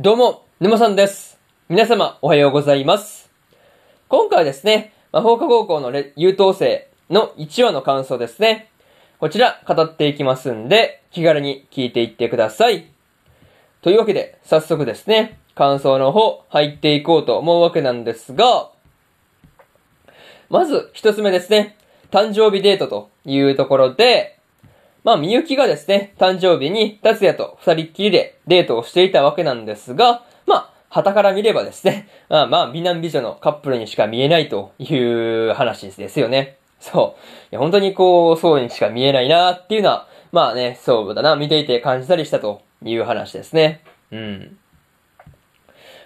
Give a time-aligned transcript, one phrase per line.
[0.00, 1.40] どうも、沼さんです。
[1.68, 3.32] 皆様、おはようございます。
[4.06, 8.70] 今回はですね、魔法科高校の優等生の1話の感想ですね。
[9.18, 12.86] こちら、語っていきますんで、気軽に聞いていってください。
[13.82, 18.70] というわけで、早速ですね、感想の方、入っていこうと思うわけなんですが、
[20.48, 21.76] まず、一つ目ですね、
[22.12, 24.37] 誕生日デートというところで、
[25.04, 36.58] まあ、みゆきがですね、誕生日に達也と二人っきりでデートをしていたわけなんですが、まあ、旗から見ればですね、まあまあ、美男美女のカップルにしか見えないという話ですよね。
[36.80, 37.20] そう。
[37.52, 43.80] いや、本当にこう、そうにしか見えないなっていうのは、まあね、そうだな、見ていて感じたりしたという話ですね。
[44.12, 44.58] うん。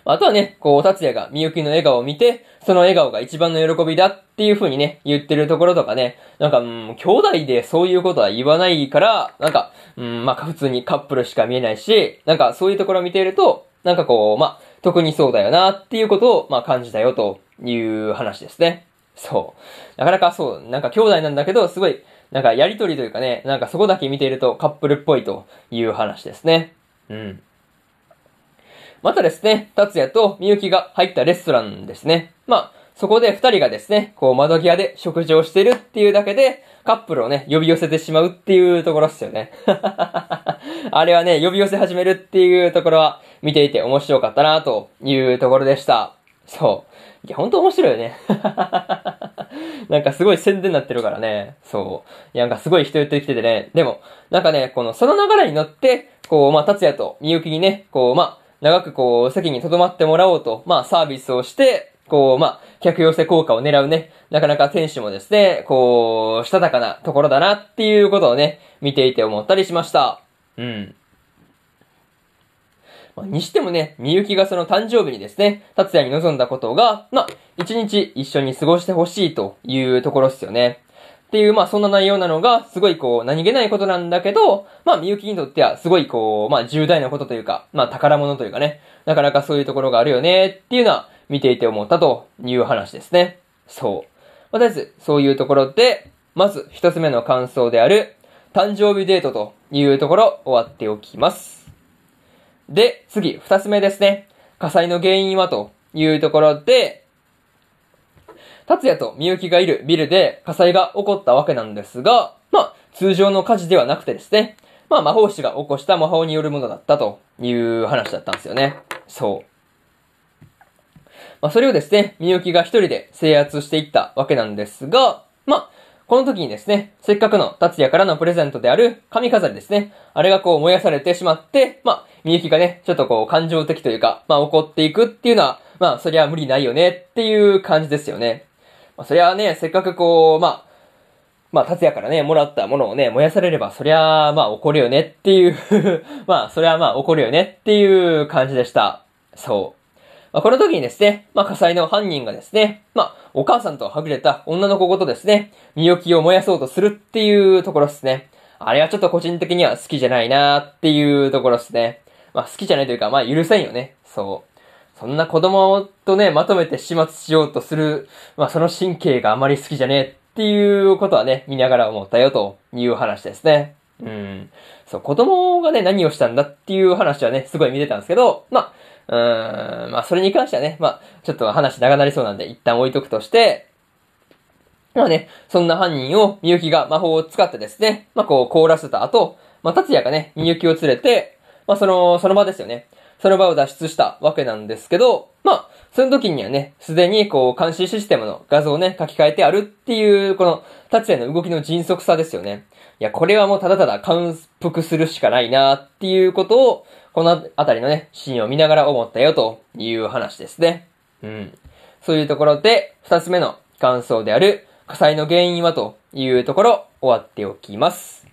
[0.05, 18.87] あとはね、こう、達也がみゆきの笑顔を見て、その笑顔が一番の喜びだっていう風にね、言ってるところとかね、なんか、うん、兄弟でそういうことは言わないから、なんか、うん、まあ、普通にカップルしか見えないし、なんかそういうところを見ていると、なんかこう、まあ、特にそうだよなっていうことを、まあ、感じたよという話ですね。
[19.14, 20.00] そう。
[20.00, 26.75] なかなかそう、なんか兄弟なんだけど、すごい、なんかやりとりというかね、なんかそこだけ見ているとカップルっぽいという話ですね。
[27.11, 27.42] うん。
[29.03, 32.33] またですね、達也とみゆきが入ったレストランですね。
[32.47, 39.50] まあ、そこで二人がですね、こう窓際で食事をしてるっていうだけで、カップルをね、呼び寄せてしまうっていうところっすよね。
[39.67, 46.14] あれはね、呼び寄せ始めるっていうところは、見ていて面白かったなというところでした。
[46.47, 46.84] そ
[47.25, 47.27] う。
[47.27, 48.16] いや、ほんと面白いよね。
[49.89, 51.56] なんかすごい宣伝になってるからね。
[51.64, 52.37] そう。
[52.37, 53.70] いや、なんかすごい人寄ってきててね。
[53.75, 54.00] でも、
[54.31, 70.23] なんかね、この、その流れに乗って、こう、まあ、達也とみゆきにね、こう、まあ、長くこう、席に留まってもらおうと、まあ、サービスをして、こう、まあ、客寄せ効果を狙うね、なかなか店主もですね、こう、したたかなところだなっていうことをね、見ていて思ったりしました。
[70.57, 70.95] うん。
[73.17, 80.83] まあ、にしてもね、みゆきがその誕生日にですね、達也に望んだことが、まあ、一日一緒に過ごしてほしいというところですよね。
[81.32, 93.38] っていう、まあそんな内容なのが、すごいこう、何気ないことなんだけど、まあみゆきにとっては、すごいこう、まあ重大なことというか、まあ宝物というかね、なかなかそういうところがあるよね、っていうのは、見ていて思ったという話ですね。
[93.66, 94.09] そう。
[94.53, 98.15] まあ、とりあえず、そういうところで、まず一つ目の感想である、
[98.53, 101.66] 誕生日デートというところ、終わっておきます。
[102.69, 104.28] で、次、二つ目ですね。
[104.59, 107.02] 火災の原因はというところで、
[108.67, 114.56] 達也とみゆきがいるビルで火災が起こったわけなんですが、まあ、通常の火事ではなくてですね、
[114.89, 118.77] まあ、魔法師が起こした魔法によるものだったという話だったんですよね。
[119.09, 119.53] そう。
[121.41, 125.71] まあ、それをですね、みゆきが一人で制圧していったわけなんですが、まあ、
[126.06, 129.95] この時にですね、せっかくの達也からのプレゼントである髪飾りですね。
[130.12, 138.45] あれがこう燃やされてしまって、まあ、みゆきがね、ちょっとこう感情的というか、まあ怒っていくっていうのは、まあそりゃ無理ないよねっていう感じですよね。
[138.97, 140.64] まあそりゃね、せっかくこう、まあ、
[141.53, 145.56] まあ達也からね、もらったものをね、燃やされれば、そりゃまあ怒るよねっていう
[146.26, 149.03] まあそりゃまあ怒るよねっていう感じでした。
[149.34, 149.82] そう。
[150.32, 158.30] まあ、この時にですね、まあ、火災の犯人がですね、まあ、お母さんとはぐれた女の子ごとですね、身置きを燃やそうとするっていうところですね。
[158.59, 162.00] あれはちょっと個人的には好きじゃないなっていうところですね。
[162.32, 163.94] まあ、好きじゃないというか、まあ、許せんよね。
[164.06, 164.52] そう。
[165.03, 173.75] そんな子供とね、まとめて始末しようとする、まあ、その神経があまり好きじゃねえっていうことはね、見ながら思ったよという話ですね。
[174.01, 174.49] うん。
[174.87, 178.73] そう、子供がね、何をしたんだっていう話はね、すごい見てたんですけど、ま
[179.09, 183.73] あ、うーん、まあ、それに関してはね、まあ、ちょっと話長なりそうなんで、一旦置いとくとして、
[184.95, 192.87] まあね、そんな犯人をみゆきが魔法を使ってですね、まあこう凍らせた後、まあ達也がね、みゆきを連れて、まあその、その場ですよね。
[193.22, 202.65] その場を脱出したわけなんですけど、まあ、その時にはね、すでにこう監視システムの画像をね、書き換えてあるっていう、この、達也の動きの迅速さですよね。
[202.99, 210.89] いや、これはもうただただ感服するしかないなっていうことを、このあたりのね、シーンを見ながら思ったよという話ですね。
[211.22, 211.59] うん。
[212.01, 218.27] そういうところで、二つ目の感想である、火災の原因はというところ、終わっておきます。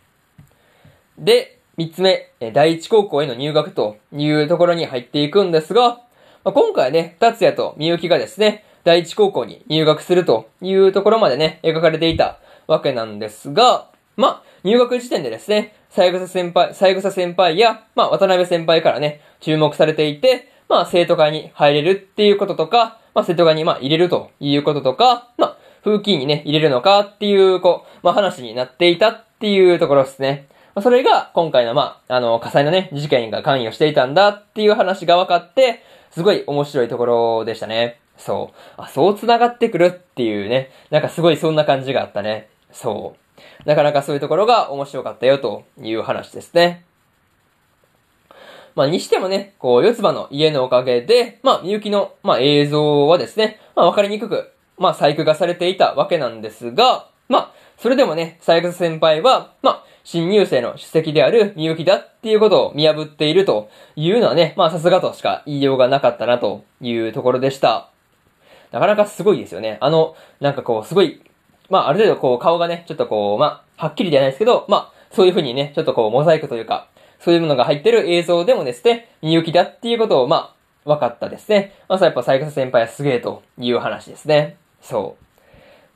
[1.20, 6.02] で、三つ目、第一高校への入学というところに入っていくんですが、
[6.44, 12.38] まあ、今回ね、達也とみゆきがですね、第一高校に入学するというところまでね、描かれていた
[12.68, 13.88] わけなんですが、
[14.18, 30.50] まあ、入学時点でですね、三枝先輩、三枝先輩や、まあ、渡辺先輩からね、注目されていて、まあ、生徒会に入れるっていうこととか、まあ、生徒会にまあ、入れるということとか、まあ、風紀にね、入れるのかっていう、こう、まあ、話になっていたっていうところですね。
[30.80, 38.00] あ、それが今回のまあ、あの、火災のね、事件が関与していたんだっていう話が分かって、すごい面白いところでしたね。
[38.18, 38.82] そう。
[38.82, 40.72] あ、そう繋がってくるっていうね。
[40.90, 42.50] なんかすごいそんな感じがあったね。
[42.72, 43.68] そう。
[43.68, 46.86] なかなかそういうところが面白かったよという話ですね。
[48.76, 67.90] まあ、にしてもね、こう、四つ葉の家のおかげで、まあ、みゆきの、まあ、映像はですね、まあ、わかりにくく、まあ、細工がされていたわけなんですが、まあ、それでもね、細工先輩は、まあ、新入生の主席であるみゆきだっていうことを見破っているというのはね、まあ、さすがとしか言いようがなかったなというところでした。
[68.72, 69.78] なかなかすごいですよね。
[69.80, 71.22] あの、なんかこう、すごい、
[71.70, 76.90] まあ、ある程度こう、顔がね、ちょっとこう、まあ、はっきりではないですけど、まあ、そういう風にね、ちょっとこう、モザイクというか、
[77.20, 80.54] そういうものが入ってる映像でもですね、みゆきだっていうことを、ま
[80.86, 81.76] あ、分かったですね。
[81.88, 84.58] まあ、やっぱサイクス先輩はすげえという話ですね。
[84.82, 85.29] そう。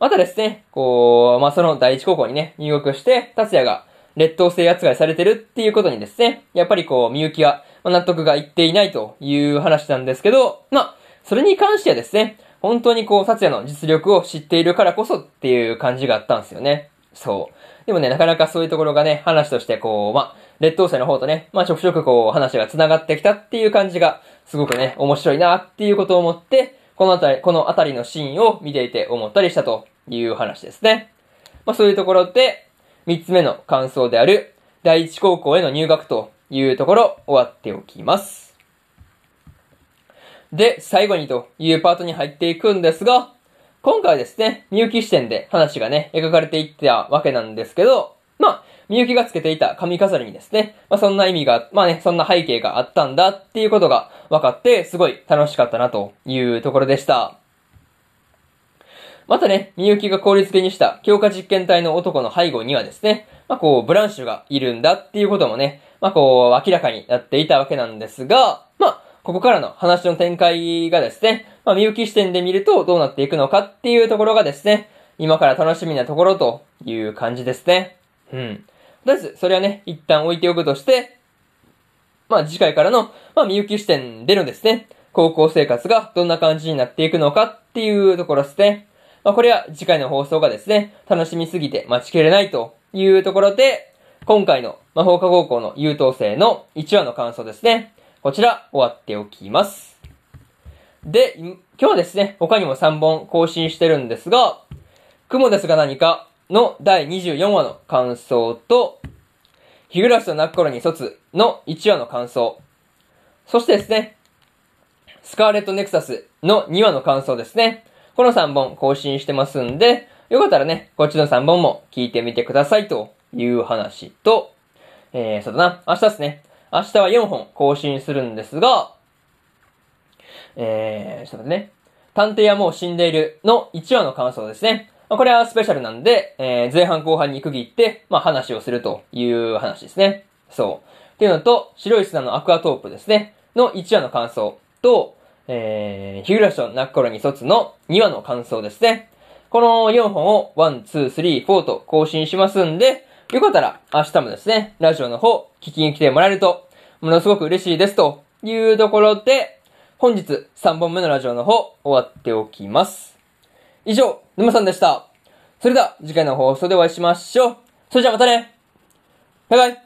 [0.04, 3.86] またですね、こう、まあ、その第一高校にね、入学して、達也が
[4.18, 16.90] 劣等生扱いされてるっていうことにですね、やっぱりこう、みゆきは、ま納得がいっていないという話なんですけど、まあ、それに関してはですね、本当にこう、達也の実力を知っているからこそっていう感じがあったんですよね。
[17.14, 17.86] そう。
[17.86, 31.12] でもね、なかなかそういうところがね、話としてこう、まあ、劣等生の方とね、まあ、ちょくちょくこう、話が繋がってきたっていう感じが、すごくね、面白いなっていうことを思って、このあたり、このあたりのシーンを見ていて思ったりしたという話ですね。
[31.66, 32.68] まあ、そういうところで、
[33.06, 34.54] 三つ目の感想である、
[34.84, 38.58] 第一高校への入学というところ、終わっておきます。
[40.52, 43.34] で、最後にというパートに入っていくんですが、
[43.82, 57.40] 今回はですね、みゆき視点で話がね、描かれていったわけなんですけど、まあ、みゆきがつけていた髪飾りにですね、まあそんな意味が、まあね、そんな背景があったんだっていうことが分かって、すごい楽しかったなというところでした。
[59.34, 74.88] またね、みゆきが効率付けにした強化実験体の男の背後にはですね、まあこう、ブランシュがいるんだっていうこともね、まあこう、明らかになっていたわけなんですが、まあ、ここからの話の展開がですね、まあ、みゆき視点で見るとどうなっていくのかっていうところがですね、
[75.18, 77.98] 今から楽しみなところという感じですね。
[78.32, 78.58] うん。
[78.58, 78.62] と
[79.08, 81.18] りあえず、それはね、一旦置いておくとして、
[82.30, 88.90] まあ次回からの、まあみゆき視点でのですね、高校生活がどんな感じになっていくのかっていうところですね。
[89.24, 93.94] まあこれは次回の放送がですね、楽しみすぎて待ちきれないというところで、
[94.26, 97.94] 今回の魔法科高校の優等生の1話の感想ですね。
[98.22, 99.98] こちら終わっておきます。
[101.06, 104.60] で、今日はですね、他にも3本更新してるんですが、
[105.28, 109.02] 雲ですが何かの第24話の感想と、
[109.90, 112.62] 日暮らしと泣く頃に卒の1話の感想、
[113.46, 114.16] そしてですね、
[115.22, 117.86] スカーレットネクサスの2話の感想ですね。
[118.16, 124.54] この3本更新してますんで、よかったらね、こっちの3本も聞いてみてくださいという話と、
[125.14, 126.44] えー、そうだな、明日ですね。
[126.72, 128.94] 明日は4本更新するんですが、
[130.56, 131.72] えー、ちょっとね、
[132.14, 134.92] 探偵はもう死んでいるの1話の感想ですね。
[135.10, 140.26] まあ、これはスペシャルなんで、えー、前半後半に区切って、まあ、話をするという話ですね。
[140.50, 140.90] そう。
[141.16, 143.36] っていうのと、白い砂のアクアトープですね。
[143.56, 145.16] の1話の感想と、
[145.48, 149.10] えー、日暮らしと泣く頃に卒の2話の感想ですね。
[149.50, 156.68] この4本を1、2、3、4と更新しますんで、よかったら明日もですね、ラジオの方聞きに来てもらえると、
[157.02, 159.60] ものすごく嬉しいですというところで、
[159.98, 163.18] 本日3本目のラジオの方終わっておきます。
[163.86, 165.08] 以上、沼さんでした。
[165.60, 167.58] それでは次回の放送でお会いしましょう。
[167.90, 168.56] それじゃあまたね
[169.50, 169.83] バイバイ